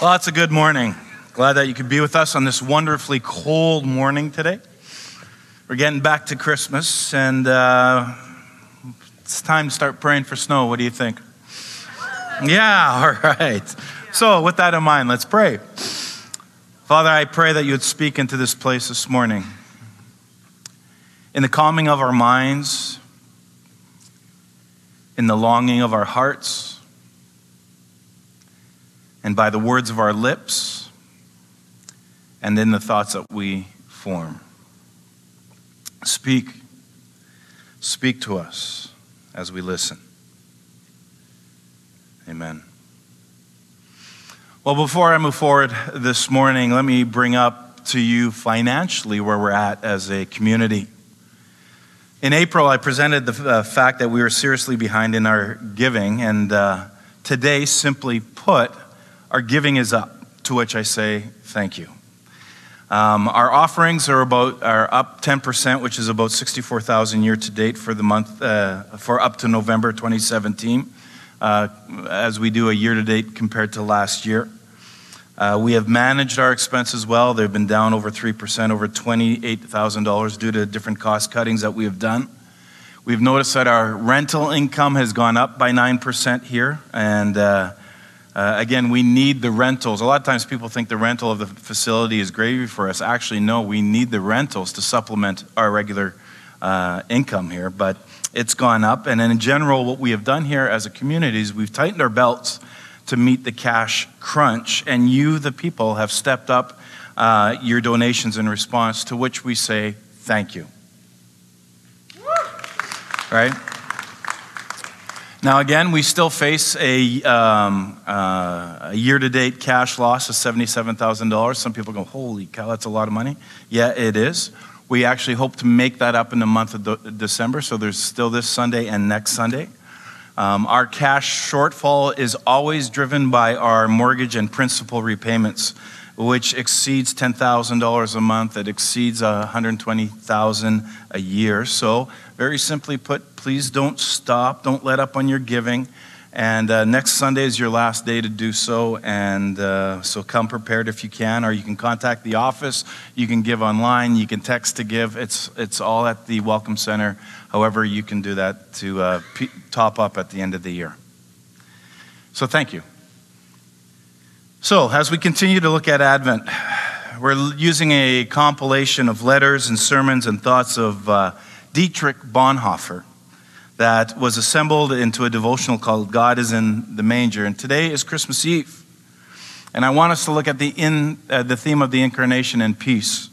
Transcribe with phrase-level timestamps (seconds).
[0.00, 0.96] Well, it's a good morning.
[1.32, 4.58] Glad that you could be with us on this wonderfully cold morning today.
[5.68, 8.12] We're getting back to Christmas, and uh,
[9.20, 10.66] it's time to start praying for snow.
[10.66, 11.20] What do you think?
[12.44, 13.62] Yeah, all right.
[14.12, 15.58] So, with that in mind, let's pray.
[16.86, 19.44] Father, I pray that you would speak into this place this morning.
[21.32, 22.98] In the calming of our minds,
[25.16, 26.71] in the longing of our hearts,
[29.24, 30.88] and by the words of our lips,
[32.42, 34.40] and in the thoughts that we form.
[36.04, 36.46] Speak,
[37.80, 38.92] speak to us
[39.34, 39.98] as we listen.
[42.28, 42.62] Amen.
[44.64, 49.38] Well, before I move forward this morning, let me bring up to you financially where
[49.38, 50.86] we're at as a community.
[52.22, 56.22] In April, I presented the uh, fact that we were seriously behind in our giving,
[56.22, 56.86] and uh,
[57.24, 58.70] today, simply put,
[59.32, 61.88] our giving is up, to which I say thank you.
[62.90, 67.78] Um, our offerings are about are up 10%, which is about 64,000 year to date
[67.78, 70.92] for the month uh, for up to November 2017,
[71.40, 71.68] uh,
[72.10, 74.50] as we do a year to date compared to last year.
[75.38, 77.32] Uh, we have managed our expenses well.
[77.32, 81.98] They've been down over 3%, over $28,000 due to different cost cuttings that we have
[81.98, 82.28] done.
[83.06, 87.38] We've noticed that our rental income has gone up by 9% here, and
[88.34, 90.00] uh, again, we need the rentals.
[90.00, 93.02] A lot of times people think the rental of the facility is gravy for us.
[93.02, 96.14] Actually, no, we need the rentals to supplement our regular
[96.62, 97.98] uh, income here, but
[98.32, 99.06] it's gone up.
[99.06, 102.08] And in general, what we have done here as a community is we've tightened our
[102.08, 102.58] belts
[103.06, 106.78] to meet the cash crunch, and you, the people, have stepped up
[107.16, 110.66] uh, your donations in response, to which we say thank you.
[113.30, 113.52] Right?
[115.44, 120.36] Now, again, we still face a, um, uh, a year to date cash loss of
[120.36, 121.56] $77,000.
[121.56, 123.36] Some people go, Holy cow, that's a lot of money.
[123.68, 124.52] Yeah, it is.
[124.88, 127.98] We actually hope to make that up in the month of de- December, so there's
[127.98, 129.68] still this Sunday and next Sunday.
[130.38, 135.74] Um, our cash shortfall is always driven by our mortgage and principal repayments,
[136.16, 138.56] which exceeds $10,000 a month.
[138.56, 141.64] It exceeds 120,000 a year.
[141.64, 142.08] So,
[142.42, 144.64] very simply put, please don't stop.
[144.64, 145.86] Don't let up on your giving.
[146.32, 148.96] And uh, next Sunday is your last day to do so.
[148.96, 152.84] And uh, so come prepared if you can, or you can contact the office.
[153.14, 154.16] You can give online.
[154.16, 155.16] You can text to give.
[155.16, 157.16] It's, it's all at the Welcome Center.
[157.50, 160.72] However, you can do that to uh, p- top up at the end of the
[160.72, 160.96] year.
[162.32, 162.82] So thank you.
[164.62, 166.42] So, as we continue to look at Advent,
[167.20, 171.30] we're using a compilation of letters and sermons and thoughts of uh,
[171.72, 173.04] Dietrich Bonhoeffer
[173.78, 177.44] that was assembled into a devotional called God is in the Manger.
[177.44, 178.84] And today is Christmas Eve.
[179.74, 182.60] And I want us to look at the, in, uh, the theme of the incarnation
[182.60, 183.30] and peace.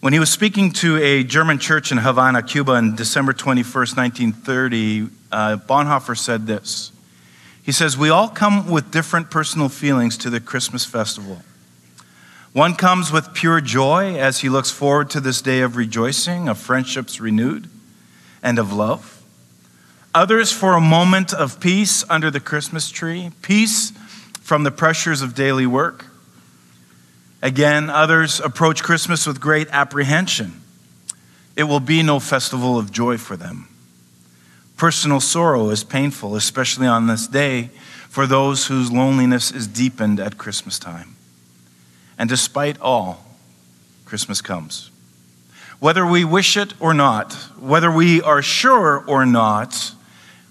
[0.00, 5.08] When he was speaking to a German church in Havana, Cuba, on December 21st, 1930,
[5.30, 6.90] uh, Bonhoeffer said this.
[7.62, 11.42] He says, We all come with different personal feelings to the Christmas festival.
[12.52, 16.58] One comes with pure joy as he looks forward to this day of rejoicing, of
[16.58, 17.68] friendships renewed,
[18.42, 19.22] and of love.
[20.14, 23.92] Others for a moment of peace under the Christmas tree, peace
[24.42, 26.04] from the pressures of daily work.
[27.40, 30.60] Again, others approach Christmas with great apprehension.
[31.56, 33.68] It will be no festival of joy for them.
[34.76, 37.70] Personal sorrow is painful, especially on this day,
[38.10, 41.16] for those whose loneliness is deepened at Christmas time.
[42.18, 43.24] And despite all,
[44.04, 44.90] Christmas comes.
[45.80, 49.92] Whether we wish it or not, whether we are sure or not,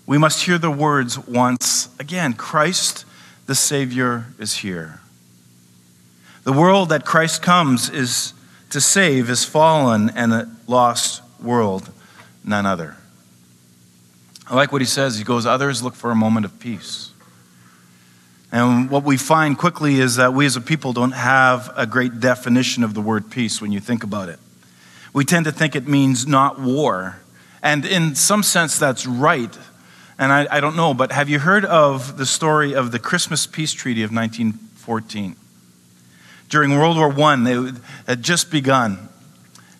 [0.05, 3.05] we must hear the words once again Christ
[3.45, 4.99] the Savior is here.
[6.43, 8.33] The world that Christ comes is
[8.71, 11.91] to save is fallen and a lost world,
[12.43, 12.97] none other.
[14.47, 15.17] I like what he says.
[15.17, 17.10] He goes, Others look for a moment of peace.
[18.51, 22.19] And what we find quickly is that we as a people don't have a great
[22.19, 24.39] definition of the word peace when you think about it.
[25.13, 27.19] We tend to think it means not war.
[27.63, 29.57] And in some sense, that's right.
[30.17, 33.47] And I, I don't know, but have you heard of the story of the Christmas
[33.47, 35.35] Peace Treaty of 1914?
[36.49, 37.75] During World War I, it
[38.05, 39.07] had just begun.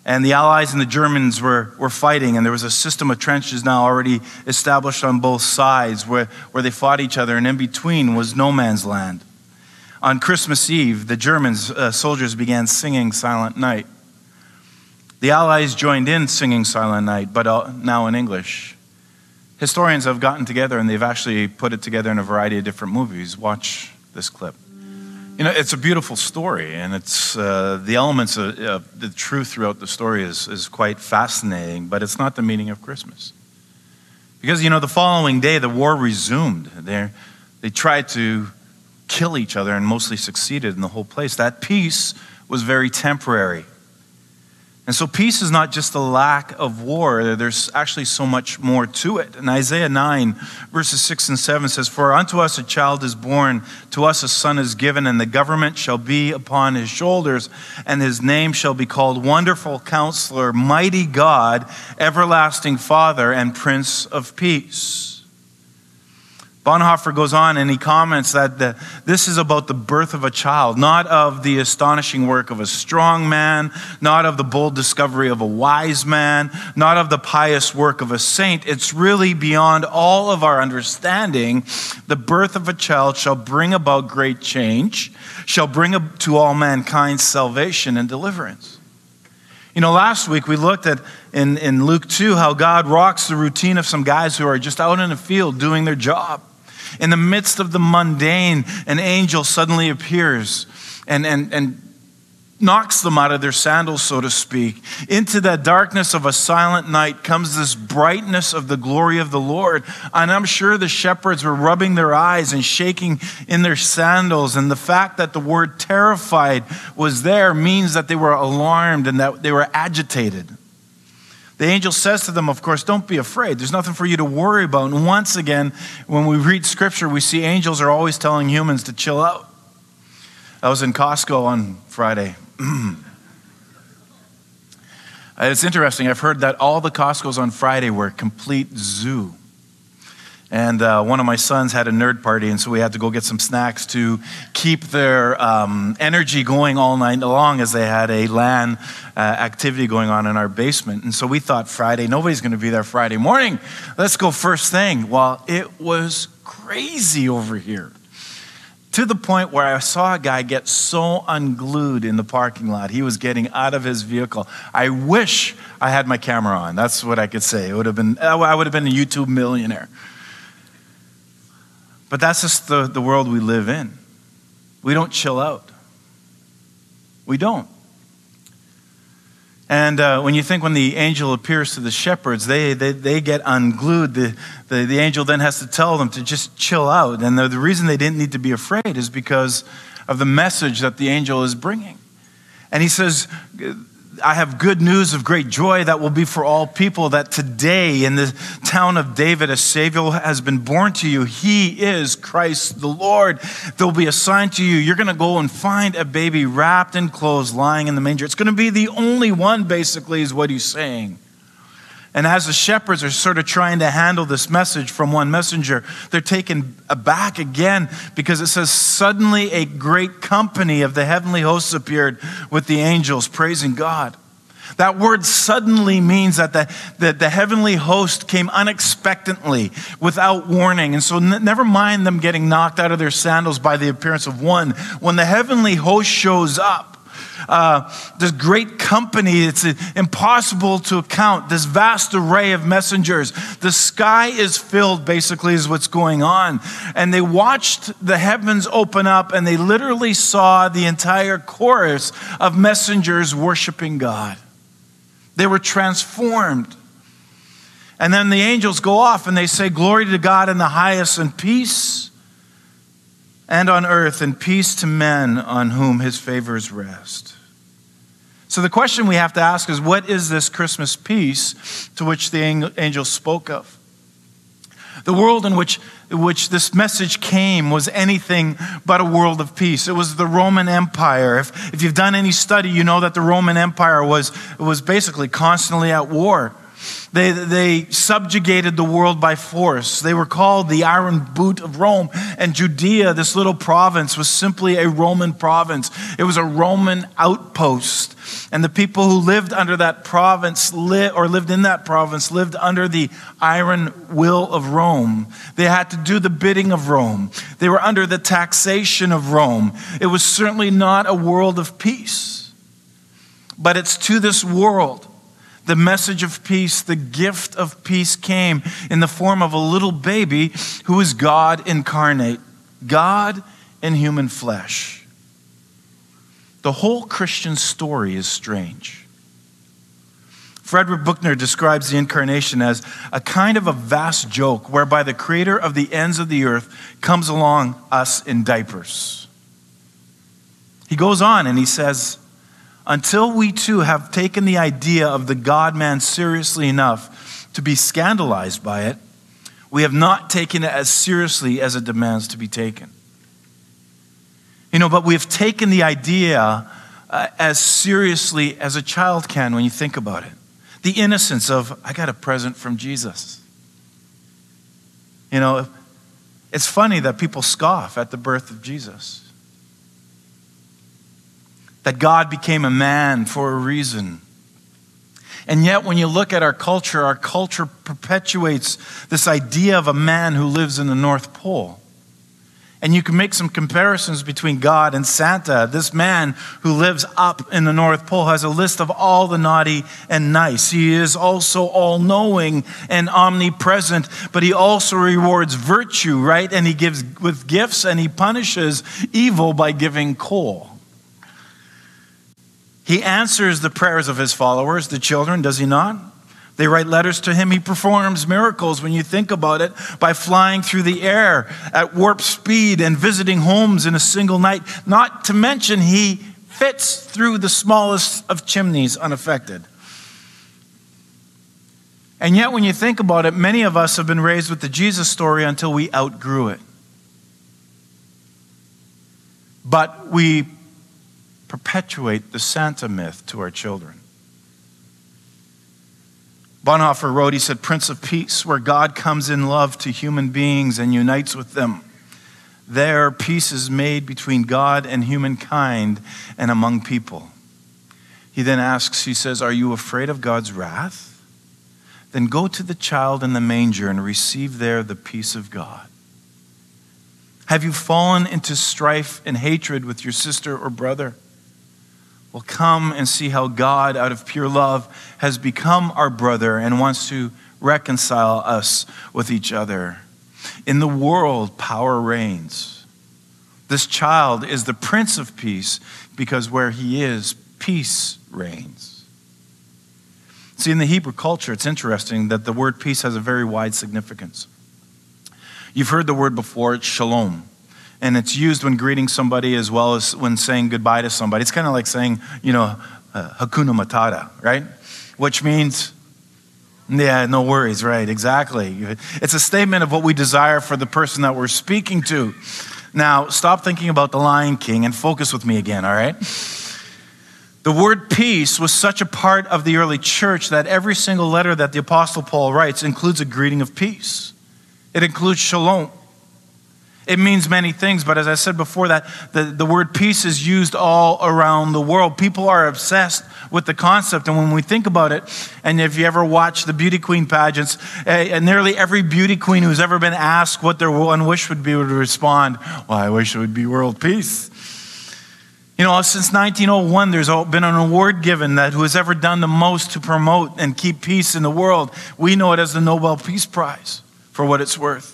[0.04, 3.20] And the Allies and the Germans were, were fighting, and there was a system of
[3.20, 7.56] trenches now already established on both sides where, where they fought each other, and in
[7.56, 9.22] between was no man's land.
[10.02, 13.86] On Christmas Eve, the Germans uh, soldiers began singing Silent Night.
[15.20, 18.76] The Allies joined in singing Silent Night, but uh, now in English.
[19.58, 22.92] Historians have gotten together and they've actually put it together in a variety of different
[22.92, 23.38] movies.
[23.38, 24.56] Watch this clip.
[25.38, 29.48] You know, it's a beautiful story, and it's uh, the elements of, of, the truth
[29.48, 33.32] throughout the story is, is quite fascinating, but it's not the meaning of Christmas.
[34.40, 36.66] Because, you know, the following day, the war resumed.
[36.66, 37.10] they
[37.62, 38.48] they tried to
[39.08, 41.36] kill each other and mostly succeeded in the whole place.
[41.36, 42.12] That peace
[42.48, 43.64] was very temporary.
[44.84, 48.84] And so peace is not just a lack of war, there's actually so much more
[48.84, 49.36] to it.
[49.36, 50.34] And Isaiah 9,
[50.72, 53.62] verses 6 and 7 says, For unto us a child is born,
[53.92, 57.48] to us a son is given, and the government shall be upon his shoulders,
[57.86, 61.70] and his name shall be called Wonderful Counselor, Mighty God,
[62.00, 65.11] Everlasting Father, and Prince of Peace.
[66.64, 70.30] Bonhoeffer goes on and he comments that the, this is about the birth of a
[70.30, 75.28] child, not of the astonishing work of a strong man, not of the bold discovery
[75.28, 78.64] of a wise man, not of the pious work of a saint.
[78.64, 81.64] It's really beyond all of our understanding.
[82.06, 85.10] The birth of a child shall bring about great change,
[85.44, 88.78] shall bring to all mankind salvation and deliverance.
[89.74, 91.00] You know, last week we looked at
[91.32, 94.80] in, in Luke 2 how God rocks the routine of some guys who are just
[94.80, 96.40] out in the field doing their job.
[97.00, 100.66] In the midst of the mundane, an angel suddenly appears
[101.06, 101.82] and, and, and
[102.62, 104.82] knocks them out of their sandals, so to speak.
[105.08, 109.40] Into that darkness of a silent night comes this brightness of the glory of the
[109.40, 109.82] Lord.
[110.14, 114.54] And I'm sure the shepherds were rubbing their eyes and shaking in their sandals.
[114.54, 119.18] And the fact that the word terrified was there means that they were alarmed and
[119.18, 120.56] that they were agitated.
[121.62, 123.60] The angel says to them, of course, don't be afraid.
[123.60, 124.90] There's nothing for you to worry about.
[124.90, 125.72] And once again,
[126.08, 129.48] when we read scripture, we see angels are always telling humans to chill out.
[130.60, 132.34] I was in Costco on Friday.
[135.38, 136.08] it's interesting.
[136.08, 139.36] I've heard that all the Costco's on Friday were complete zoo.
[140.52, 142.98] And uh, one of my sons had a nerd party, and so we had to
[142.98, 144.20] go get some snacks to
[144.52, 148.76] keep their um, energy going all night long as they had a LAN
[149.16, 151.04] uh, activity going on in our basement.
[151.04, 153.60] And so we thought Friday, nobody's going to be there Friday morning.
[153.96, 155.08] Let's go first thing.
[155.08, 157.90] Well, it was crazy over here
[158.92, 162.90] to the point where I saw a guy get so unglued in the parking lot.
[162.90, 164.46] He was getting out of his vehicle.
[164.74, 166.76] I wish I had my camera on.
[166.76, 167.70] That's what I could say.
[167.70, 169.88] It would have been, I would have been a YouTube millionaire.
[172.12, 173.96] But that's just the, the world we live in.
[174.82, 175.70] We don't chill out.
[177.24, 177.66] We don't.
[179.70, 183.22] And uh, when you think when the angel appears to the shepherds, they, they, they
[183.22, 184.12] get unglued.
[184.12, 184.36] The,
[184.68, 187.22] the, the angel then has to tell them to just chill out.
[187.22, 189.64] And the, the reason they didn't need to be afraid is because
[190.06, 191.96] of the message that the angel is bringing.
[192.70, 193.26] And he says,
[194.22, 198.04] I have good news of great joy that will be for all people that today
[198.04, 201.24] in the town of David a Savior has been born to you.
[201.24, 203.40] He is Christ the Lord.
[203.76, 204.76] There will be a sign to you.
[204.76, 208.26] You're going to go and find a baby wrapped in clothes lying in the manger.
[208.26, 211.18] It's going to be the only one, basically, is what he's saying.
[212.14, 215.82] And as the shepherds are sort of trying to handle this message from one messenger,
[216.10, 221.72] they're taken aback again because it says, Suddenly a great company of the heavenly hosts
[221.72, 222.18] appeared
[222.50, 224.16] with the angels praising God.
[224.76, 229.70] That word suddenly means that the, the, the heavenly host came unexpectedly
[230.00, 230.94] without warning.
[230.94, 234.26] And so, n- never mind them getting knocked out of their sandals by the appearance
[234.26, 234.70] of one.
[235.00, 236.91] When the heavenly host shows up,
[237.48, 239.44] uh, this great company.
[239.44, 239.64] It's
[239.96, 241.48] impossible to account.
[241.48, 243.32] This vast array of messengers.
[243.56, 246.60] The sky is filled, basically, is what's going on.
[246.94, 252.56] And they watched the heavens open up and they literally saw the entire chorus of
[252.56, 254.38] messengers worshiping God.
[255.36, 256.76] They were transformed.
[257.98, 261.18] And then the angels go off and they say, Glory to God in the highest
[261.18, 262.11] and peace
[263.52, 267.34] and on earth, and peace to men on whom his favors rest.
[268.48, 272.30] So the question we have to ask is what is this Christmas peace to which
[272.30, 272.40] the
[272.78, 273.78] angel spoke of?
[275.04, 275.76] The world in which,
[276.10, 278.56] which this message came was anything
[278.86, 279.86] but a world of peace.
[279.86, 281.38] It was the Roman Empire.
[281.38, 285.28] If, if you've done any study, you know that the Roman Empire was, was basically
[285.28, 286.54] constantly at war.
[287.12, 290.00] They, they subjugated the world by force.
[290.00, 292.08] They were called the Iron Boot of Rome.
[292.38, 295.90] And Judea, this little province, was simply a Roman province.
[296.18, 298.16] It was a Roman outpost.
[298.50, 302.56] And the people who lived under that province, li- or lived in that province, lived
[302.56, 303.10] under the
[303.40, 305.26] iron will of Rome.
[305.56, 307.30] They had to do the bidding of Rome.
[307.58, 309.72] They were under the taxation of Rome.
[310.00, 312.52] It was certainly not a world of peace.
[313.58, 315.06] But it's to this world
[315.66, 319.92] the message of peace, the gift of peace came in the form of a little
[319.92, 320.52] baby
[320.84, 322.40] who is God incarnate,
[322.86, 323.42] God
[323.82, 325.06] in human flesh.
[326.62, 329.06] The whole Christian story is strange.
[330.62, 335.58] Frederick Buechner describes the incarnation as a kind of a vast joke whereby the creator
[335.58, 339.28] of the ends of the earth comes along us in diapers.
[340.88, 342.18] He goes on and he says,
[342.86, 347.74] Until we too have taken the idea of the God man seriously enough to be
[347.74, 348.96] scandalized by it,
[349.70, 352.90] we have not taken it as seriously as it demands to be taken.
[354.72, 356.68] You know, but we've taken the idea
[357.08, 360.32] uh, as seriously as a child can when you think about it.
[360.82, 363.40] The innocence of, I got a present from Jesus.
[365.30, 365.68] You know,
[366.52, 369.21] it's funny that people scoff at the birth of Jesus.
[371.82, 374.20] That God became a man for a reason.
[375.48, 379.94] And yet, when you look at our culture, our culture perpetuates this idea of a
[379.94, 381.80] man who lives in the North Pole.
[382.80, 385.68] And you can make some comparisons between God and Santa.
[385.70, 389.38] This man who lives up in the North Pole has a list of all the
[389.38, 390.72] naughty and nice.
[390.72, 396.52] He is also all knowing and omnipresent, but he also rewards virtue, right?
[396.52, 400.71] And he gives with gifts and he punishes evil by giving coal.
[402.84, 405.96] He answers the prayers of his followers, the children, does he not?
[406.56, 407.50] They write letters to him.
[407.50, 412.20] He performs miracles when you think about it by flying through the air at warp
[412.20, 414.62] speed and visiting homes in a single night.
[414.86, 416.16] Not to mention, he
[416.48, 419.64] fits through the smallest of chimneys unaffected.
[422.20, 424.68] And yet, when you think about it, many of us have been raised with the
[424.68, 426.60] Jesus story until we outgrew it.
[429.64, 430.46] But we
[431.52, 434.00] perpetuate the Santa myth to our children.
[436.64, 440.78] Bonhoeffer wrote, he said, Prince of Peace, where God comes in love to human beings
[440.78, 441.84] and unites with them.
[442.66, 446.00] There, peace is made between God and humankind
[446.38, 447.28] and among people.
[448.32, 451.22] He then asks, he says, Are you afraid of God's wrath?
[452.12, 455.86] Then go to the child in the manger and receive there the peace of God.
[457.46, 461.14] Have you fallen into strife and hatred with your sister or brother?
[462.32, 466.80] Will come and see how God, out of pure love, has become our brother and
[466.80, 469.98] wants to reconcile us with each other.
[470.66, 472.86] In the world, power reigns.
[473.68, 475.78] This child is the Prince of Peace
[476.16, 479.04] because where he is, peace reigns.
[480.56, 483.74] See, in the Hebrew culture, it's interesting that the word peace has a very wide
[483.74, 484.46] significance.
[485.74, 487.48] You've heard the word before, it's shalom
[488.02, 491.40] and it's used when greeting somebody as well as when saying goodbye to somebody.
[491.40, 492.76] It's kind of like saying, you know,
[493.14, 494.64] uh, Hakuna Matata, right?
[495.16, 495.92] Which means,
[496.88, 498.08] yeah, no worries, right?
[498.08, 498.76] Exactly.
[499.22, 502.34] It's a statement of what we desire for the person that we're speaking to.
[502.92, 506.16] Now, stop thinking about the Lion King and focus with me again, all right?
[507.62, 511.54] The word peace was such a part of the early church that every single letter
[511.54, 514.32] that the Apostle Paul writes includes a greeting of peace.
[514.92, 515.92] It includes shalom.
[517.06, 520.46] It means many things, but as I said before, that the, the word peace is
[520.46, 522.16] used all around the world.
[522.16, 525.24] People are obsessed with the concept, and when we think about it,
[525.64, 529.80] and if you ever watch the beauty queen pageants, uh, nearly every beauty queen who's
[529.80, 533.38] ever been asked what their one wish would be would respond, "Well, I wish it
[533.38, 534.50] would be world peace."
[535.76, 539.48] You know, since 1901, there's been an award given that who has ever done the
[539.48, 541.90] most to promote and keep peace in the world.
[542.16, 545.11] We know it as the Nobel Peace Prize, for what it's worth.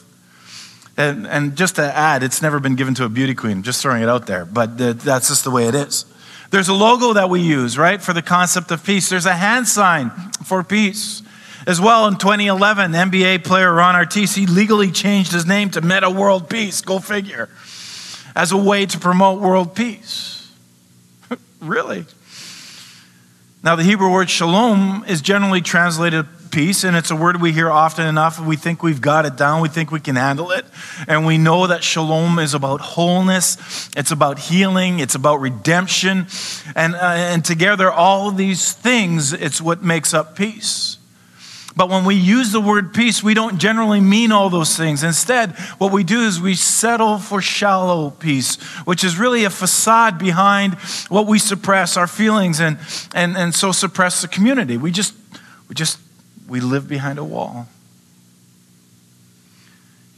[0.98, 4.02] And, and just to add, it's never been given to a beauty queen, just throwing
[4.02, 6.04] it out there, but that's just the way it is.
[6.50, 9.08] There's a logo that we use, right, for the concept of peace.
[9.08, 10.10] There's a hand sign
[10.44, 11.22] for peace.
[11.68, 16.50] As well, in 2011, NBA player Ron Artest, legally changed his name to Meta World
[16.50, 17.48] Peace, go figure,
[18.34, 20.50] as a way to promote world peace.
[21.60, 22.06] really?
[23.62, 27.70] Now, the Hebrew word shalom is generally translated peace, and it's a word we hear
[27.70, 28.40] often enough.
[28.40, 30.64] We think we've got it down, we think we can handle it.
[31.06, 36.26] And we know that shalom is about wholeness, it's about healing, it's about redemption.
[36.74, 40.98] And, uh, and together, all these things, it's what makes up peace.
[41.78, 45.04] But when we use the word peace, we don't generally mean all those things.
[45.04, 50.18] Instead, what we do is we settle for shallow peace, which is really a facade
[50.18, 50.74] behind
[51.08, 52.78] what we suppress our feelings and,
[53.14, 54.76] and, and so suppress the community.
[54.76, 55.14] We just,
[55.68, 56.00] we just
[56.48, 57.68] we live behind a wall.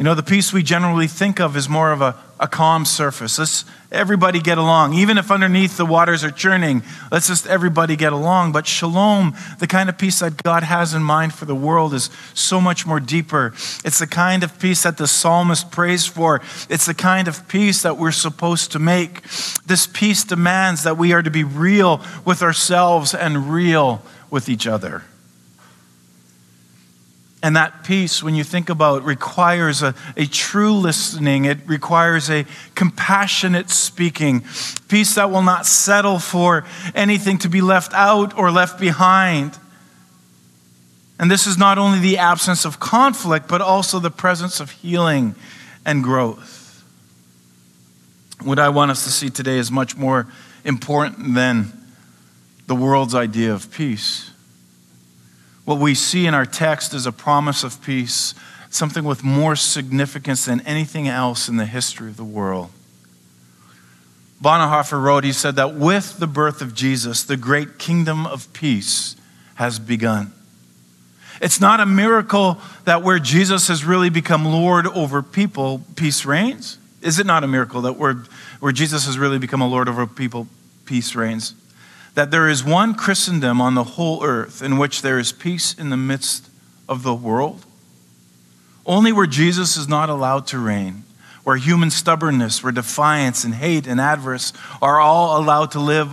[0.01, 3.39] You know, the peace we generally think of is more of a, a calm surface.
[3.39, 4.95] Let's everybody get along.
[4.95, 6.83] Even if underneath the waters are churning,
[7.13, 8.53] let's just everybody get along.
[8.53, 12.09] But shalom, the kind of peace that God has in mind for the world, is
[12.33, 13.53] so much more deeper.
[13.85, 16.41] It's the kind of peace that the psalmist prays for.
[16.71, 19.21] It's the kind of peace that we're supposed to make.
[19.67, 24.67] This peace demands that we are to be real with ourselves and real with each
[24.67, 25.03] other.
[27.43, 31.47] And that peace, when you think about, it, requires a, a true listening.
[31.47, 32.45] It requires a
[32.75, 34.45] compassionate speaking.
[34.89, 39.59] Peace that will not settle for anything to be left out or left behind.
[41.19, 45.35] And this is not only the absence of conflict, but also the presence of healing
[45.87, 46.85] and growth.
[48.43, 50.27] What I want us to see today is much more
[50.65, 51.73] important than
[52.67, 54.30] the world's idea of peace.
[55.71, 58.35] What we see in our text is a promise of peace,
[58.71, 62.73] something with more significance than anything else in the history of the world.
[64.43, 69.15] Bonhoeffer wrote, he said that with the birth of Jesus, the great kingdom of peace
[69.55, 70.33] has begun.
[71.41, 76.79] It's not a miracle that where Jesus has really become Lord over people, peace reigns.
[77.01, 78.25] Is it not a miracle that where,
[78.59, 80.49] where Jesus has really become a Lord over people,
[80.85, 81.55] peace reigns?
[82.21, 85.89] That there is one Christendom on the whole earth in which there is peace in
[85.89, 86.51] the midst
[86.87, 87.65] of the world?
[88.85, 91.05] Only where Jesus is not allowed to reign,
[91.45, 96.13] where human stubbornness, where defiance and hate and avarice are all allowed to live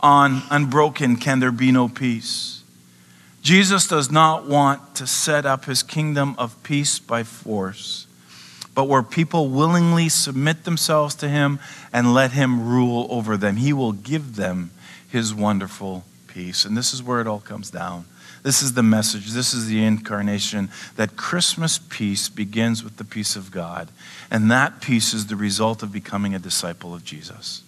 [0.00, 2.64] on unbroken, can there be no peace.
[3.40, 8.08] Jesus does not want to set up his kingdom of peace by force,
[8.74, 11.60] but where people willingly submit themselves to him
[11.92, 13.58] and let him rule over them.
[13.58, 14.72] He will give them
[15.14, 16.64] his wonderful peace.
[16.64, 18.04] And this is where it all comes down.
[18.42, 19.30] This is the message.
[19.30, 23.90] This is the incarnation that Christmas peace begins with the peace of God.
[24.28, 27.62] And that peace is the result of becoming a disciple of Jesus.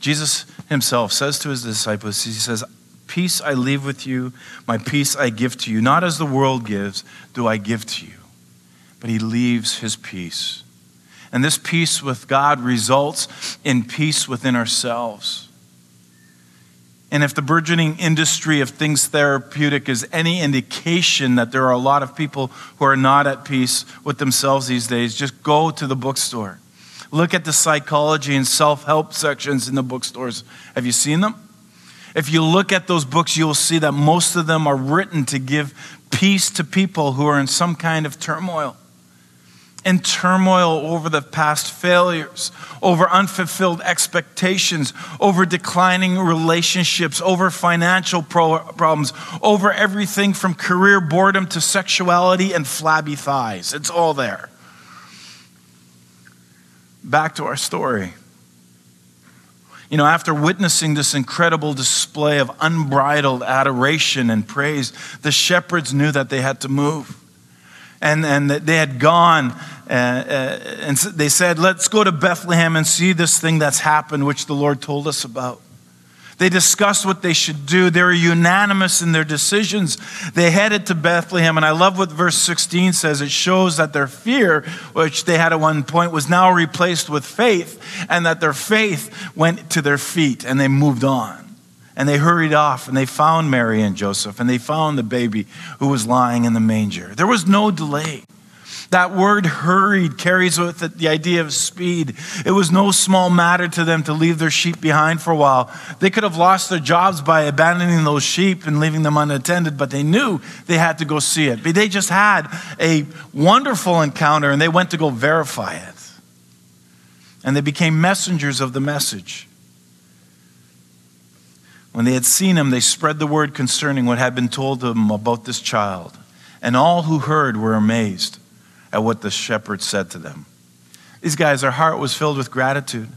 [0.00, 2.64] Jesus himself says to his disciples, He says,
[3.06, 4.32] Peace I leave with you,
[4.66, 5.82] my peace I give to you.
[5.82, 7.04] Not as the world gives,
[7.34, 8.16] do I give to you.
[8.98, 10.62] But he leaves his peace.
[11.30, 15.43] And this peace with God results in peace within ourselves.
[17.14, 21.78] And if the burgeoning industry of things therapeutic is any indication that there are a
[21.78, 22.48] lot of people
[22.78, 26.58] who are not at peace with themselves these days, just go to the bookstore.
[27.12, 30.42] Look at the psychology and self help sections in the bookstores.
[30.74, 31.36] Have you seen them?
[32.16, 35.38] If you look at those books, you'll see that most of them are written to
[35.38, 35.72] give
[36.10, 38.76] peace to people who are in some kind of turmoil
[39.84, 42.50] in turmoil over the past failures,
[42.82, 51.46] over unfulfilled expectations, over declining relationships, over financial pro- problems, over everything from career boredom
[51.48, 53.74] to sexuality and flabby thighs.
[53.74, 54.48] It's all there.
[57.02, 58.14] Back to our story.
[59.90, 66.10] You know, after witnessing this incredible display of unbridled adoration and praise, the shepherds knew
[66.10, 67.23] that they had to move
[68.00, 69.54] and, and they had gone
[69.88, 74.26] uh, uh, and they said, Let's go to Bethlehem and see this thing that's happened,
[74.26, 75.60] which the Lord told us about.
[76.38, 77.90] They discussed what they should do.
[77.90, 79.98] They were unanimous in their decisions.
[80.32, 83.20] They headed to Bethlehem, and I love what verse 16 says.
[83.20, 84.62] It shows that their fear,
[84.94, 89.36] which they had at one point, was now replaced with faith, and that their faith
[89.36, 91.43] went to their feet and they moved on.
[91.96, 95.46] And they hurried off and they found Mary and Joseph and they found the baby
[95.78, 97.14] who was lying in the manger.
[97.14, 98.24] There was no delay.
[98.90, 102.14] That word hurried carries with it the idea of speed.
[102.44, 105.72] It was no small matter to them to leave their sheep behind for a while.
[106.00, 109.90] They could have lost their jobs by abandoning those sheep and leaving them unattended, but
[109.90, 111.62] they knew they had to go see it.
[111.62, 112.46] But they just had
[112.78, 115.94] a wonderful encounter and they went to go verify it.
[117.42, 119.48] And they became messengers of the message.
[121.94, 125.12] When they had seen him, they spread the word concerning what had been told them
[125.12, 126.18] about this child.
[126.60, 128.40] And all who heard were amazed
[128.92, 130.46] at what the shepherds said to them.
[131.20, 133.08] These guys, their heart was filled with gratitude.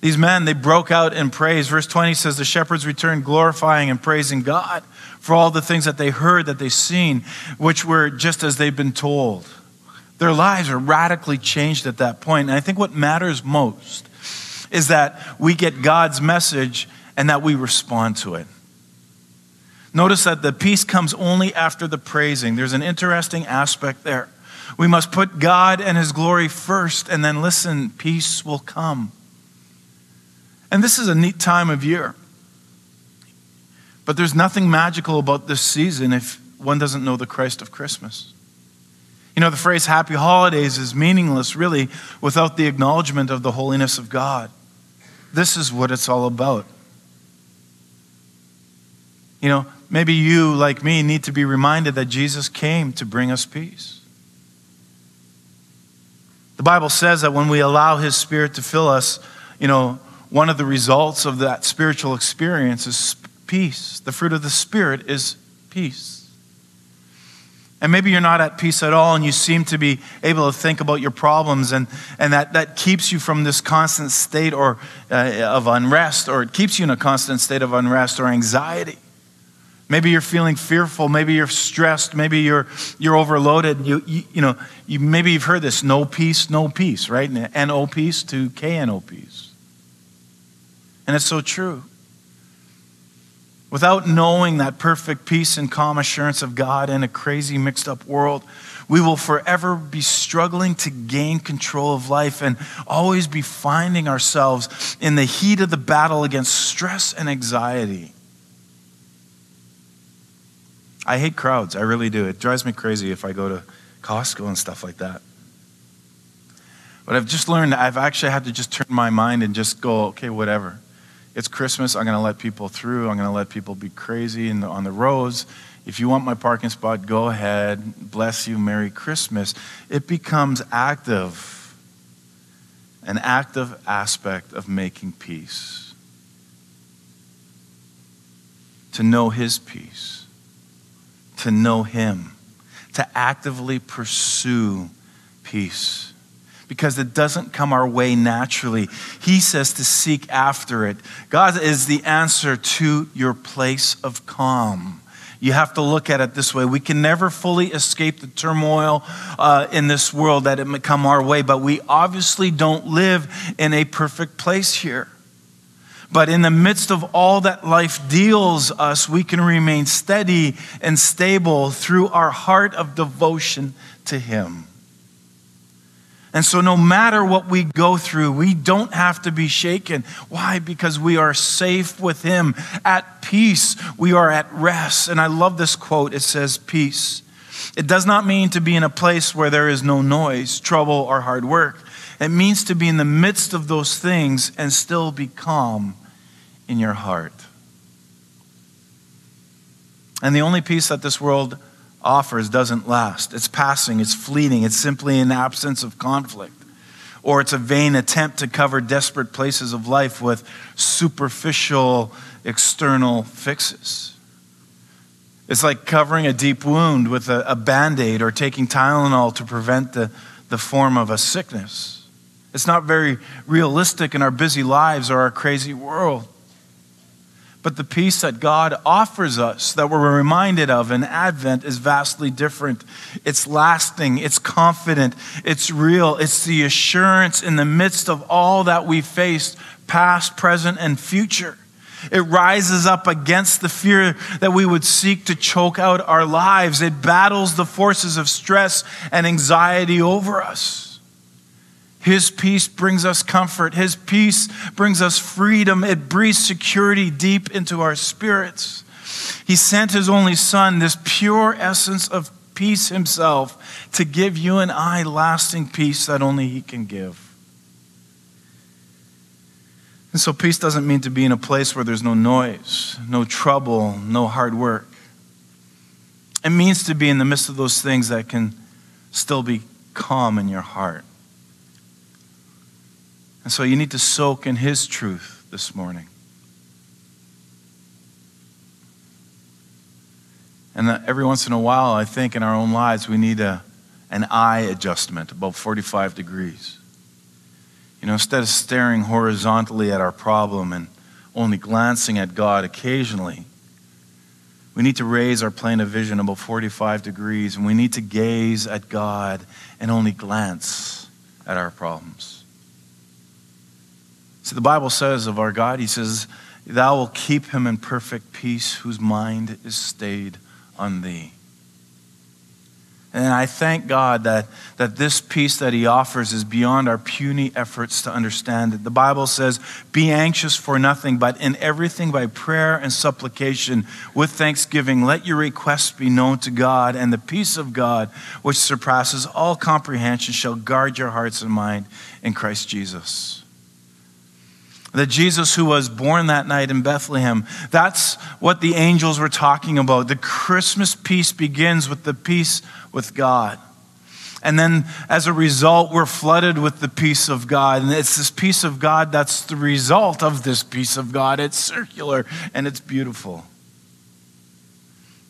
[0.00, 1.68] These men, they broke out in praise.
[1.68, 4.82] Verse 20 says, The shepherds returned glorifying and praising God
[5.18, 7.20] for all the things that they heard, that they seen,
[7.58, 9.46] which were just as they've been told.
[10.16, 12.48] Their lives are radically changed at that point.
[12.48, 14.08] And I think what matters most
[14.70, 18.46] is that we get God's message and that we respond to it.
[19.92, 22.56] Notice that the peace comes only after the praising.
[22.56, 24.28] There's an interesting aspect there.
[24.78, 29.12] We must put God and His glory first, and then listen, peace will come.
[30.70, 32.14] And this is a neat time of year.
[34.04, 38.32] But there's nothing magical about this season if one doesn't know the Christ of Christmas.
[39.34, 41.88] You know, the phrase happy holidays is meaningless, really,
[42.20, 44.50] without the acknowledgement of the holiness of God.
[45.32, 46.66] This is what it's all about.
[49.40, 53.30] You know, maybe you, like me, need to be reminded that Jesus came to bring
[53.30, 54.00] us peace.
[56.56, 59.18] The Bible says that when we allow His Spirit to fill us,
[59.58, 59.98] you know,
[60.28, 63.98] one of the results of that spiritual experience is peace.
[64.00, 65.36] The fruit of the Spirit is
[65.70, 66.30] peace.
[67.80, 70.56] And maybe you're not at peace at all and you seem to be able to
[70.56, 71.86] think about your problems, and,
[72.18, 74.76] and that, that keeps you from this constant state or,
[75.10, 78.98] uh, of unrest, or it keeps you in a constant state of unrest or anxiety.
[79.90, 81.08] Maybe you're feeling fearful.
[81.08, 82.14] Maybe you're stressed.
[82.14, 82.68] Maybe you're,
[83.00, 83.84] you're overloaded.
[83.84, 87.28] You, you, you know, you, maybe you've heard this no peace, no peace, right?
[87.28, 89.50] NO peace to KNO peace.
[91.08, 91.82] And it's so true.
[93.68, 98.04] Without knowing that perfect peace and calm assurance of God in a crazy, mixed up
[98.04, 98.44] world,
[98.88, 104.96] we will forever be struggling to gain control of life and always be finding ourselves
[105.00, 108.12] in the heat of the battle against stress and anxiety.
[111.06, 111.76] I hate crowds.
[111.76, 112.26] I really do.
[112.26, 113.62] It drives me crazy if I go to
[114.02, 115.22] Costco and stuff like that.
[117.06, 120.06] But I've just learned I've actually had to just turn my mind and just go,
[120.06, 120.78] okay, whatever.
[121.34, 121.96] It's Christmas.
[121.96, 123.08] I'm going to let people through.
[123.08, 125.46] I'm going to let people be crazy the, on the roads.
[125.86, 128.10] If you want my parking spot, go ahead.
[128.10, 128.58] Bless you.
[128.58, 129.54] Merry Christmas.
[129.88, 131.74] It becomes active,
[133.02, 135.94] an active aspect of making peace.
[138.92, 140.19] To know His peace
[141.42, 142.32] to know Him,
[142.94, 144.90] to actively pursue
[145.42, 146.12] peace.
[146.68, 148.88] Because it doesn't come our way naturally.
[149.20, 150.98] He says to seek after it.
[151.28, 155.00] God is the answer to your place of calm.
[155.40, 156.66] You have to look at it this way.
[156.66, 159.02] We can never fully escape the turmoil
[159.38, 163.54] uh, in this world that it may come our way, but we obviously don't live
[163.58, 165.08] in a perfect place here.
[166.12, 170.98] But in the midst of all that life deals us, we can remain steady and
[170.98, 173.74] stable through our heart of devotion
[174.06, 174.64] to Him.
[176.32, 180.02] And so, no matter what we go through, we don't have to be shaken.
[180.28, 180.58] Why?
[180.58, 182.54] Because we are safe with Him.
[182.84, 185.08] At peace, we are at rest.
[185.08, 187.22] And I love this quote it says, Peace.
[187.76, 190.94] It does not mean to be in a place where there is no noise, trouble,
[190.94, 191.84] or hard work.
[192.20, 195.94] It means to be in the midst of those things and still be calm
[196.70, 197.32] in your heart.
[200.22, 201.58] And the only peace that this world
[202.00, 203.34] offers doesn't last.
[203.34, 206.54] It's passing, it's fleeting, it's simply an absence of conflict.
[207.22, 212.12] Or it's a vain attempt to cover desperate places of life with superficial
[212.44, 214.16] external fixes.
[215.48, 219.44] It's like covering a deep wound with a, a band aid or taking Tylenol to
[219.44, 220.10] prevent the,
[220.48, 222.06] the form of a sickness.
[222.54, 226.28] It's not very realistic in our busy lives or our crazy world.
[227.62, 232.30] But the peace that God offers us, that we're reminded of in Advent, is vastly
[232.30, 232.84] different.
[233.24, 238.86] It's lasting, it's confident, it's real, it's the assurance in the midst of all that
[238.86, 241.58] we faced, past, present, and future.
[242.10, 246.80] It rises up against the fear that we would seek to choke out our lives.
[246.80, 250.89] It battles the forces of stress and anxiety over us.
[252.00, 253.74] His peace brings us comfort.
[253.74, 255.84] His peace brings us freedom.
[255.84, 258.84] It breathes security deep into our spirits.
[259.46, 264.72] He sent His only Son, this pure essence of peace Himself, to give you and
[264.72, 267.26] I lasting peace that only He can give.
[270.12, 273.24] And so, peace doesn't mean to be in a place where there's no noise, no
[273.24, 274.88] trouble, no hard work.
[276.44, 278.54] It means to be in the midst of those things that can
[279.12, 279.60] still be
[279.94, 281.04] calm in your heart.
[283.50, 286.06] And so you need to soak in His truth this morning.
[290.72, 293.64] And every once in a while, I think in our own lives, we need a,
[294.08, 296.78] an eye adjustment about 45 degrees.
[298.00, 300.86] You know, instead of staring horizontally at our problem and
[301.34, 303.46] only glancing at God occasionally,
[304.76, 308.00] we need to raise our plane of vision about 45 degrees and we need to
[308.00, 309.44] gaze at God
[309.80, 311.08] and only glance
[311.48, 312.39] at our problems.
[314.50, 316.26] The Bible says of our God, He says,
[316.66, 320.36] Thou will keep him in perfect peace whose mind is stayed
[320.78, 321.32] on thee.
[323.12, 327.50] And I thank God that, that this peace that He offers is beyond our puny
[327.56, 328.84] efforts to understand it.
[328.84, 329.58] The Bible says,
[329.90, 333.84] Be anxious for nothing, but in everything by prayer and supplication
[334.14, 338.10] with thanksgiving, let your requests be known to God, and the peace of God,
[338.42, 341.86] which surpasses all comprehension, shall guard your hearts and mind
[342.22, 343.39] in Christ Jesus
[344.92, 349.78] that Jesus, who was born that night in Bethlehem, that's what the angels were talking
[349.78, 350.08] about.
[350.08, 353.58] The Christmas peace begins with the peace with God.
[354.42, 357.82] And then as a result, we're flooded with the peace of God.
[357.82, 361.40] And it's this peace of God that's the result of this peace of God.
[361.40, 363.44] It's circular and it's beautiful.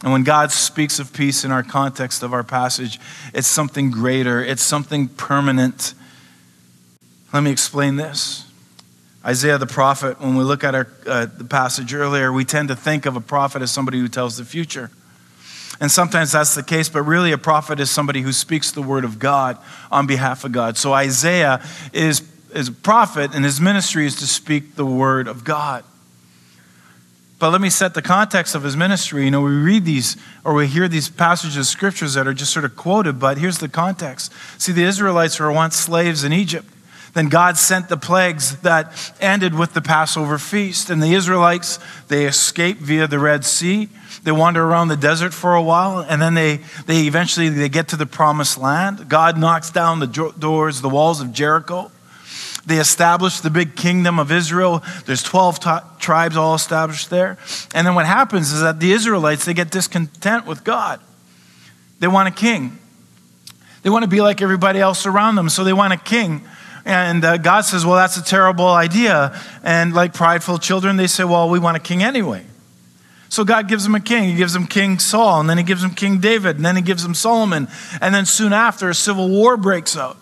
[0.03, 2.99] And when God speaks of peace in our context of our passage,
[3.35, 5.93] it's something greater, it's something permanent.
[7.33, 8.50] Let me explain this.
[9.25, 12.77] Isaiah the prophet, when we look at our, uh, the passage earlier, we tend to
[12.77, 14.91] think of a prophet as somebody who tells the future.
[15.81, 19.05] And sometimes that's the case, but really a prophet is somebody who speaks the word
[19.05, 19.59] of God
[19.91, 20.77] on behalf of God.
[20.77, 22.23] So Isaiah is,
[22.55, 25.85] is a prophet, and his ministry is to speak the word of God.
[27.39, 29.25] But let me set the context of his ministry.
[29.25, 32.53] You know, we read these or we hear these passages of scriptures that are just
[32.53, 34.31] sort of quoted, but here's the context.
[34.59, 36.69] See, the Israelites were once slaves in Egypt.
[37.13, 40.91] Then God sent the plagues that ended with the Passover feast.
[40.91, 43.89] And the Israelites, they escape via the Red Sea.
[44.23, 47.89] They wander around the desert for a while, and then they, they eventually they get
[47.89, 49.09] to the promised land.
[49.09, 51.91] God knocks down the doors, the walls of Jericho.
[52.67, 54.85] They establish the big kingdom of Israel.
[55.07, 57.39] There's 12 t- tribes all established there.
[57.75, 61.01] And then what happens is that the Israelites, they get discontent with God.
[61.99, 62.79] They want a king.
[63.83, 66.43] They want to be like everybody else around them, so they want a king
[66.85, 69.39] and uh, God says, Well, that's a terrible idea.
[69.63, 72.45] And like prideful children, they say, Well, we want a king anyway.
[73.31, 74.29] So God gives them a king.
[74.29, 76.83] He gives them King Saul, and then he gives them King David, and then he
[76.83, 77.69] gives them Solomon.
[78.01, 80.17] And then soon after, a civil war breaks out.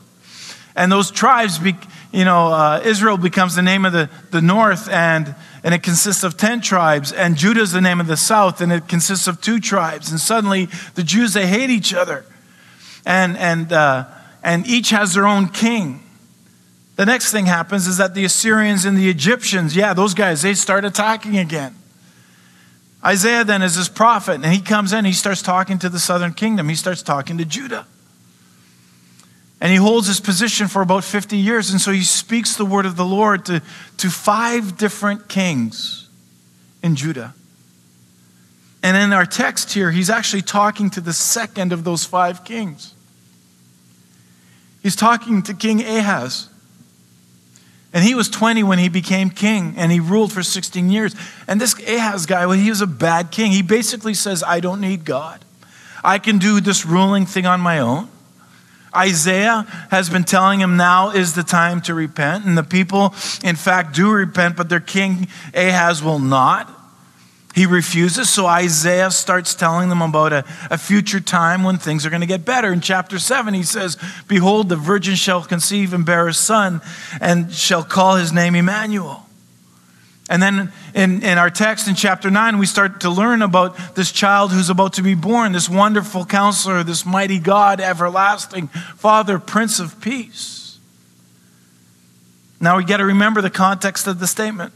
[0.76, 1.74] And those tribes, be,
[2.12, 6.22] you know, uh, Israel becomes the name of the, the north, and, and it consists
[6.22, 7.10] of 10 tribes.
[7.10, 10.10] And Judah is the name of the south, and it consists of two tribes.
[10.10, 12.26] And suddenly, the Jews, they hate each other.
[13.06, 14.04] And, and, uh,
[14.42, 16.04] and each has their own king.
[16.98, 20.54] The next thing happens is that the Assyrians and the Egyptians, yeah, those guys, they
[20.54, 21.76] start attacking again.
[23.04, 26.34] Isaiah then is this prophet, and he comes in, he starts talking to the southern
[26.34, 27.86] kingdom, he starts talking to Judah.
[29.60, 32.84] And he holds his position for about 50 years, and so he speaks the word
[32.84, 33.62] of the Lord to,
[33.98, 36.08] to five different kings
[36.82, 37.32] in Judah.
[38.82, 42.92] And in our text here, he's actually talking to the second of those five kings.
[44.82, 46.48] He's talking to King Ahaz.
[47.92, 51.14] And he was 20 when he became king, and he ruled for 16 years.
[51.46, 53.52] And this Ahaz guy, well, he was a bad king.
[53.52, 55.42] He basically says, I don't need God.
[56.04, 58.08] I can do this ruling thing on my own.
[58.94, 62.44] Isaiah has been telling him now is the time to repent.
[62.44, 66.77] And the people, in fact, do repent, but their king Ahaz will not.
[67.58, 72.08] He refuses, so Isaiah starts telling them about a, a future time when things are
[72.08, 72.72] going to get better.
[72.72, 73.96] In chapter 7, he says,
[74.28, 76.80] Behold, the virgin shall conceive and bear a son,
[77.20, 79.26] and shall call his name Emmanuel.
[80.30, 84.12] And then in, in our text in chapter 9, we start to learn about this
[84.12, 89.80] child who's about to be born, this wonderful counselor, this mighty God, everlasting Father, Prince
[89.80, 90.78] of Peace.
[92.60, 94.72] Now we got to remember the context of the statement.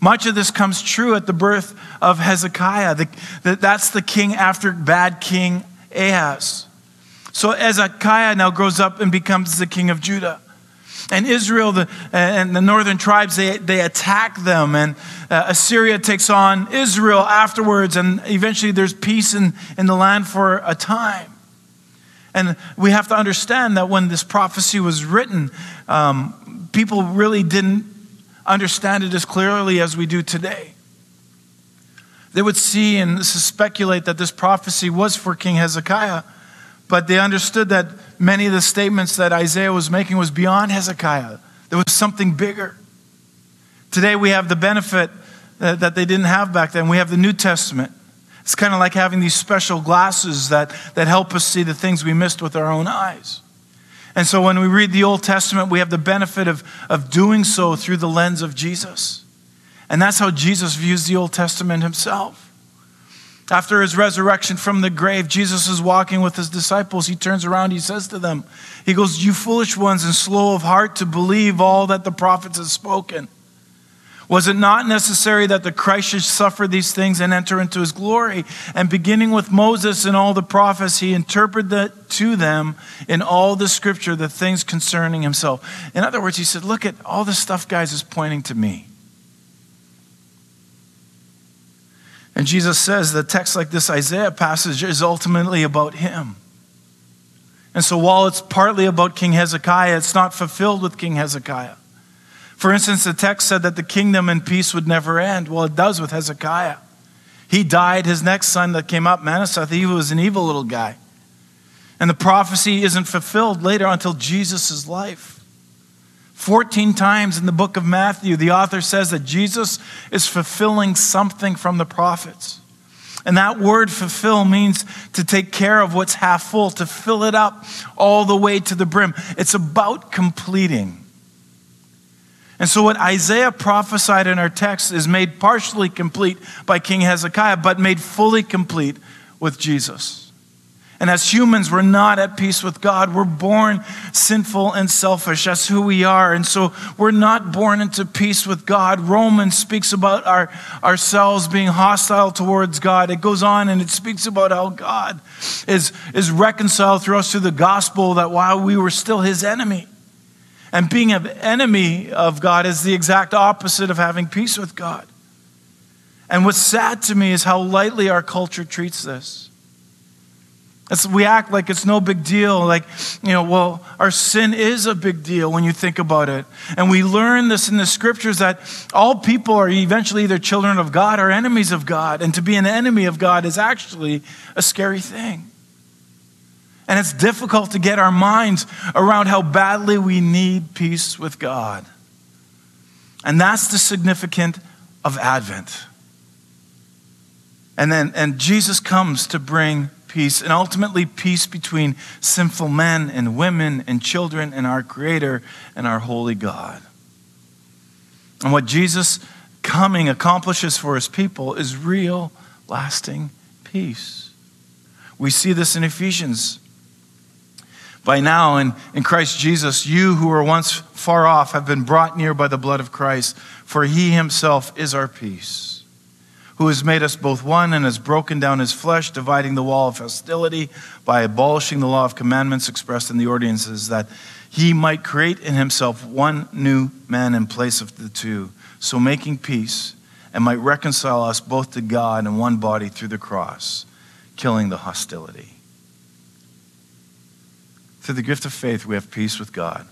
[0.00, 2.94] Much of this comes true at the birth of Hezekiah.
[2.94, 3.08] The,
[3.42, 6.66] the, that's the king after bad king Ahaz.
[7.32, 10.40] So Hezekiah now grows up and becomes the king of Judah.
[11.10, 14.74] And Israel the, and the northern tribes, they, they attack them.
[14.74, 14.96] And
[15.30, 17.96] uh, Assyria takes on Israel afterwards.
[17.96, 21.30] And eventually there's peace in, in the land for a time.
[22.32, 25.50] And we have to understand that when this prophecy was written,
[25.88, 27.84] um, people really didn't
[28.52, 30.72] understand it as clearly as we do today.
[32.32, 36.22] They would see and speculate that this prophecy was for King Hezekiah,
[36.88, 37.86] but they understood that
[38.20, 41.38] many of the statements that Isaiah was making was beyond Hezekiah.
[41.68, 42.76] There was something bigger.
[43.90, 45.10] Today we have the benefit
[45.58, 46.88] that they didn't have back then.
[46.88, 47.92] We have the New Testament.
[48.40, 52.04] It's kind of like having these special glasses that, that help us see the things
[52.04, 53.42] we missed with our own eyes.
[54.14, 57.44] And so when we read the Old Testament, we have the benefit of, of doing
[57.44, 59.24] so through the lens of Jesus.
[59.88, 62.50] And that's how Jesus views the Old Testament himself.
[63.50, 67.08] After his resurrection from the grave, Jesus is walking with his disciples.
[67.08, 68.44] He turns around, he says to them,
[68.86, 72.58] He goes, You foolish ones and slow of heart to believe all that the prophets
[72.58, 73.26] have spoken.
[74.30, 77.90] Was it not necessary that the Christ should suffer these things and enter into his
[77.90, 78.44] glory?
[78.76, 82.76] And beginning with Moses and all the prophets, he interpreted to them
[83.08, 85.90] in all the scripture the things concerning himself.
[85.96, 88.86] In other words, he said, Look at all this stuff, guys, is pointing to me.
[92.36, 96.36] And Jesus says the text like this Isaiah passage is ultimately about him.
[97.74, 101.74] And so while it's partly about King Hezekiah, it's not fulfilled with King Hezekiah.
[102.60, 105.48] For instance, the text said that the kingdom and peace would never end.
[105.48, 106.76] Well, it does with Hezekiah.
[107.48, 108.04] He died.
[108.04, 110.96] His next son that came up, Manasseh, he was an evil little guy.
[111.98, 115.42] And the prophecy isn't fulfilled later until Jesus' life.
[116.34, 119.78] 14 times in the book of Matthew, the author says that Jesus
[120.12, 122.60] is fulfilling something from the prophets.
[123.24, 127.34] And that word fulfill means to take care of what's half full, to fill it
[127.34, 127.64] up
[127.96, 129.14] all the way to the brim.
[129.38, 131.06] It's about completing.
[132.60, 137.56] And so, what Isaiah prophesied in our text is made partially complete by King Hezekiah,
[137.56, 138.98] but made fully complete
[139.40, 140.30] with Jesus.
[141.00, 143.14] And as humans, we're not at peace with God.
[143.14, 145.44] We're born sinful and selfish.
[145.44, 146.34] That's who we are.
[146.34, 149.00] And so we're not born into peace with God.
[149.00, 150.50] Romans speaks about our,
[150.84, 153.10] ourselves being hostile towards God.
[153.10, 155.22] It goes on and it speaks about how God
[155.66, 159.86] is, is reconciled through us through the gospel that while we were still his enemy,
[160.72, 165.06] and being an enemy of God is the exact opposite of having peace with God.
[166.28, 169.50] And what's sad to me is how lightly our culture treats this.
[170.90, 172.64] It's, we act like it's no big deal.
[172.64, 172.84] Like,
[173.22, 176.44] you know, well, our sin is a big deal when you think about it.
[176.76, 178.60] And we learn this in the scriptures that
[178.92, 182.22] all people are eventually either children of God or enemies of God.
[182.22, 184.22] And to be an enemy of God is actually
[184.56, 185.49] a scary thing.
[186.90, 191.86] And it's difficult to get our minds around how badly we need peace with God.
[193.24, 194.58] And that's the significance
[195.04, 195.84] of Advent.
[197.78, 203.36] And then and Jesus comes to bring peace and ultimately peace between sinful men and
[203.36, 205.42] women and children and our creator
[205.76, 206.82] and our holy God.
[208.42, 209.20] And what Jesus
[209.62, 212.32] coming accomplishes for his people is real
[212.66, 213.30] lasting
[213.62, 214.30] peace.
[215.18, 216.58] We see this in Ephesians
[218.04, 222.16] by now, in, in Christ Jesus, you who were once far off have been brought
[222.16, 225.82] near by the blood of Christ, for he himself is our peace,
[226.56, 229.88] who has made us both one and has broken down his flesh, dividing the wall
[229.88, 230.70] of hostility
[231.04, 234.06] by abolishing the law of commandments expressed in the ordinances, that
[234.48, 239.38] he might create in himself one new man in place of the two, so making
[239.38, 239.94] peace,
[240.32, 243.84] and might reconcile us both to God in one body through the cross,
[244.36, 245.59] killing the hostility.
[248.00, 249.86] Through the gift of faith, we have peace with God.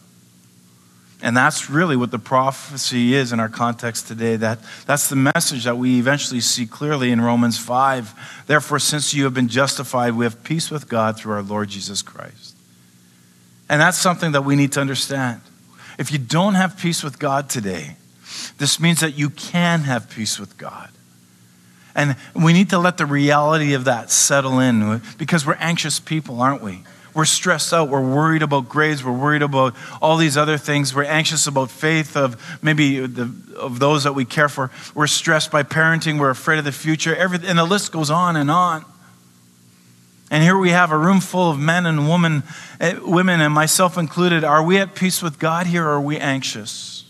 [1.20, 4.36] And that's really what the prophecy is in our context today.
[4.36, 8.44] That, that's the message that we eventually see clearly in Romans 5.
[8.46, 12.02] Therefore, since you have been justified, we have peace with God through our Lord Jesus
[12.02, 12.54] Christ.
[13.68, 15.40] And that's something that we need to understand.
[15.98, 17.96] If you don't have peace with God today,
[18.58, 20.90] this means that you can have peace with God.
[21.96, 26.40] And we need to let the reality of that settle in because we're anxious people,
[26.40, 26.84] aren't we?
[27.18, 27.88] We're stressed out.
[27.88, 29.02] We're worried about grades.
[29.02, 30.94] We're worried about all these other things.
[30.94, 34.70] We're anxious about faith of maybe the, of those that we care for.
[34.94, 36.20] We're stressed by parenting.
[36.20, 37.16] We're afraid of the future.
[37.16, 38.84] Everything, and the list goes on and on.
[40.30, 42.44] And here we have a room full of men and women,
[42.78, 44.44] eh, women, and myself included.
[44.44, 47.04] Are we at peace with God here or are we anxious?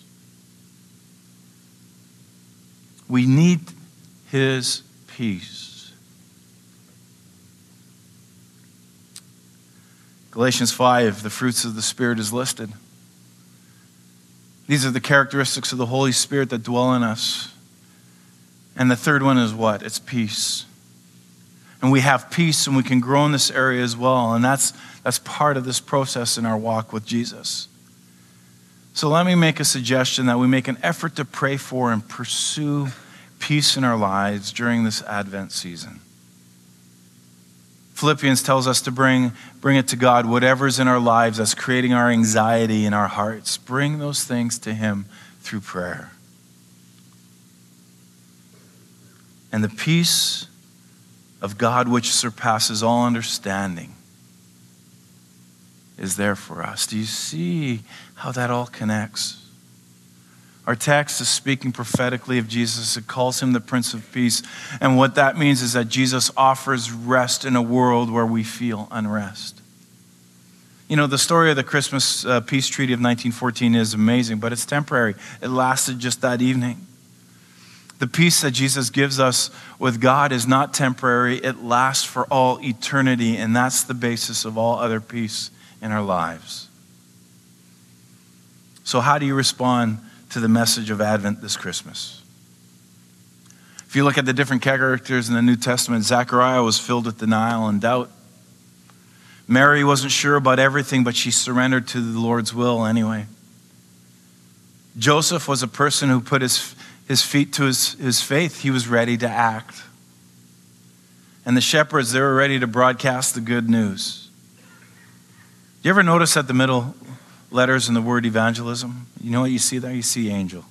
[3.11, 3.61] We need
[4.31, 5.68] His peace.
[10.39, 12.73] Galatians 5, the fruits of the Spirit is listed.
[14.69, 17.53] These are the characteristics of the Holy Spirit that dwell in us.
[18.77, 19.83] And the third one is what?
[19.83, 20.65] It's peace.
[21.83, 24.33] And we have peace and we can grow in this area as well.
[24.33, 27.67] And that's, that's part of this process in our walk with Jesus.
[28.95, 32.09] So let me make a suggestion that we make an effort to pray for and
[32.09, 32.91] pursue
[33.41, 35.99] peace in our lives during this Advent season.
[37.99, 41.93] Philippians tells us to bring, bring it to God, whatever's in our lives that's creating
[41.93, 43.57] our anxiety in our hearts.
[43.57, 45.07] Bring those things to Him
[45.41, 46.13] through prayer.
[49.51, 50.47] And the peace
[51.43, 53.97] of God, which surpasses all understanding,
[55.99, 56.87] is there for us.
[56.87, 57.81] Do you see
[58.15, 59.45] how that all connects?
[60.69, 62.99] Our text is speaking prophetically of Jesus.
[62.99, 64.43] It calls him the Prince of Peace.
[64.83, 68.87] And what that means is that Jesus offers rest in a world where we feel
[68.91, 69.63] unrest.
[70.87, 74.53] You know, the story of the Christmas uh, peace treaty of 1914 is amazing, but
[74.53, 75.15] it's temporary.
[75.41, 76.87] It lasted just that evening.
[77.99, 82.63] The peace that Jesus gives us with God is not temporary, it lasts for all
[82.63, 86.69] eternity, and that's the basis of all other peace in our lives.
[88.85, 90.01] So, how do you respond
[90.31, 92.23] to the message of Advent this Christmas?
[93.87, 97.19] If you look at the different characters in the New Testament, Zechariah was filled with
[97.19, 98.11] denial and doubt.
[99.47, 103.27] Mary wasn't sure about everything, but she surrendered to the Lord's will anyway.
[104.99, 106.75] Joseph was a person who put his,
[107.07, 108.61] his feet to his, his faith.
[108.61, 109.83] He was ready to act.
[111.47, 114.29] And the shepherds, they were ready to broadcast the good news.
[115.83, 116.95] Do you ever notice at the middle
[117.51, 119.07] letters in the word evangelism?
[119.21, 119.93] You know what you see there?
[119.93, 120.65] You see angel.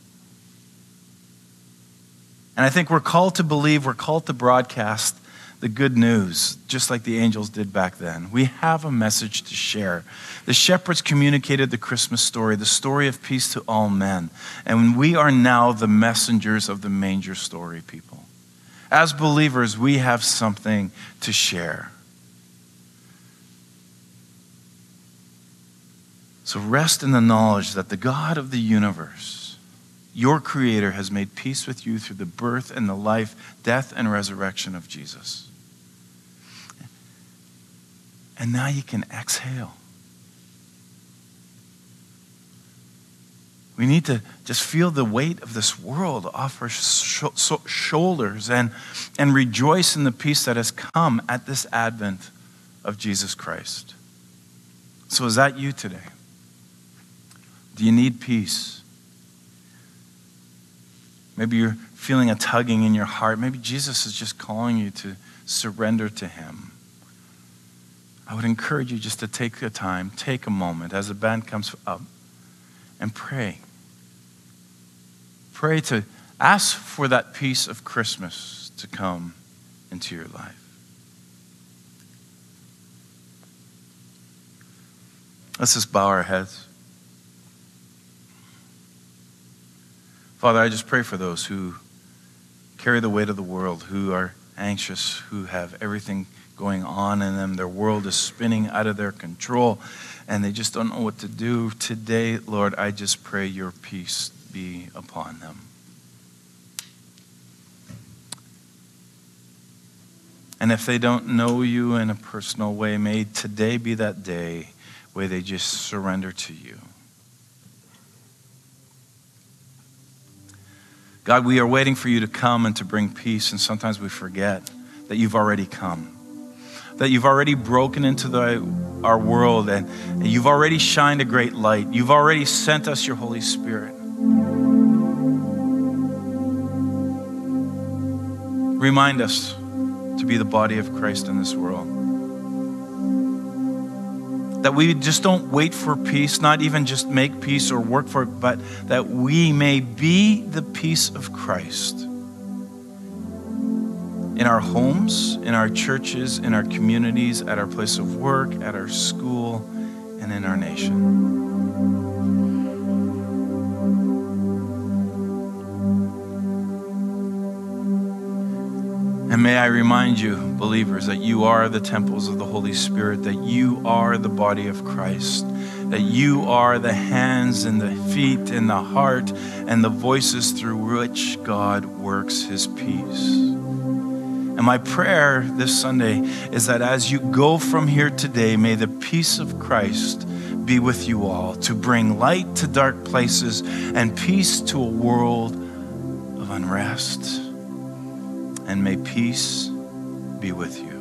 [2.56, 5.16] And I think we're called to believe, we're called to broadcast
[5.60, 8.32] the good news, just like the angels did back then.
[8.32, 10.04] We have a message to share.
[10.46, 14.30] The shepherds communicated the Christmas story, the story of peace to all men.
[14.66, 18.24] And we are now the messengers of the manger story, people.
[18.92, 20.92] As believers, we have something
[21.22, 21.92] to share.
[26.48, 29.58] So rest in the knowledge that the God of the universe,
[30.14, 34.10] your Creator has made peace with you through the birth and the life, death, and
[34.10, 35.50] resurrection of Jesus.
[38.40, 39.74] And now you can exhale.
[43.76, 48.50] We need to just feel the weight of this world off our sh- sh- shoulders
[48.50, 48.72] and,
[49.20, 52.32] and rejoice in the peace that has come at this advent
[52.86, 53.96] of Jesus Christ.
[55.10, 56.04] So, is that you today?
[57.78, 58.82] Do you need peace?
[61.38, 63.38] Maybe you're feeling a tugging in your heart.
[63.38, 65.16] Maybe Jesus is just calling you to
[65.46, 66.72] surrender to Him.
[68.28, 71.48] I would encourage you just to take the time, take a moment as the band
[71.48, 72.02] comes up
[73.00, 73.60] and pray.
[75.54, 76.04] Pray to
[76.40, 79.36] ask for that peace of Christmas to come
[79.92, 80.64] into your life.
[85.60, 86.67] Let's just bow our heads.
[90.38, 91.74] Father, I just pray for those who
[92.78, 97.36] carry the weight of the world, who are anxious, who have everything going on in
[97.36, 97.56] them.
[97.56, 99.80] Their world is spinning out of their control,
[100.28, 101.72] and they just don't know what to do.
[101.72, 105.62] Today, Lord, I just pray your peace be upon them.
[110.60, 114.70] And if they don't know you in a personal way, may today be that day
[115.14, 116.78] where they just surrender to you.
[121.28, 124.08] God, we are waiting for you to come and to bring peace, and sometimes we
[124.08, 124.72] forget
[125.10, 126.18] that you've already come.
[127.00, 128.66] That you've already broken into the,
[129.04, 131.92] our world and, and you've already shined a great light.
[131.92, 133.94] You've already sent us your Holy Spirit.
[138.80, 141.97] Remind us to be the body of Christ in this world.
[144.64, 148.24] That we just don't wait for peace, not even just make peace or work for
[148.24, 152.08] it, but that we may be the peace of Christ
[154.38, 158.76] in our homes, in our churches, in our communities, at our place of work, at
[158.76, 159.68] our school,
[160.22, 161.47] and in our nation.
[169.38, 173.22] And may I remind you, believers, that you are the temples of the Holy Spirit,
[173.22, 175.46] that you are the body of Christ,
[175.92, 179.32] that you are the hands and the feet and the heart
[179.68, 183.28] and the voices through which God works his peace.
[183.28, 186.18] And my prayer this Sunday
[186.52, 190.28] is that as you go from here today, may the peace of Christ
[190.66, 195.54] be with you all to bring light to dark places and peace to a world
[195.54, 197.47] of unrest
[198.68, 199.70] and may peace
[200.40, 200.98] be with you.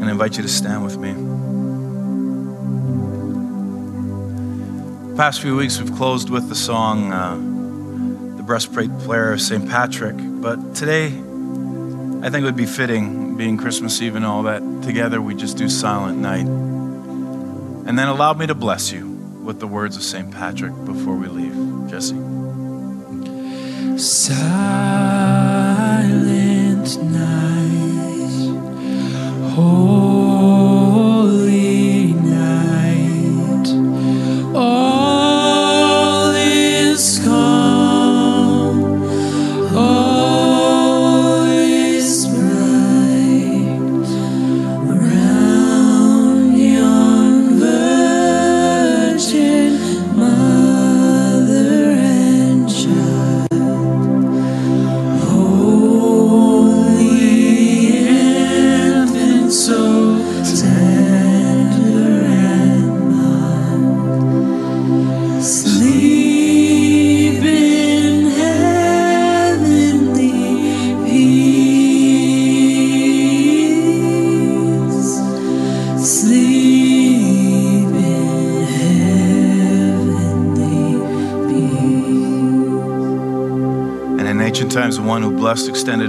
[0.00, 1.12] And I invite you to stand with me.
[5.10, 7.36] The past few weeks we've closed with the song uh,
[8.36, 9.68] The Breastplate Prayer of St.
[9.68, 14.62] Patrick, but today I think it would be fitting, being Christmas Eve and all that,
[14.82, 16.73] together we just do Silent Night.
[17.86, 19.08] And then allow me to bless you
[19.44, 20.30] with the words of St.
[20.30, 21.54] Patrick before we leave.
[21.90, 22.16] Jesse.
[23.98, 24.44] Silent
[27.02, 28.50] night,
[29.54, 30.73] holy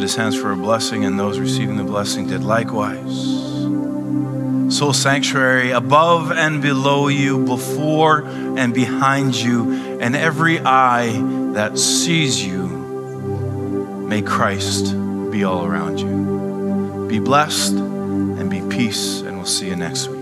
[0.06, 3.34] his hands for a blessing, and those receiving the blessing did likewise.
[4.76, 11.10] Soul Sanctuary, above and below you, before and behind you, and every eye
[11.54, 12.68] that sees you,
[14.08, 14.94] may Christ
[15.32, 17.08] be all around you.
[17.10, 20.15] Be blessed and be peace, and we'll see you next week.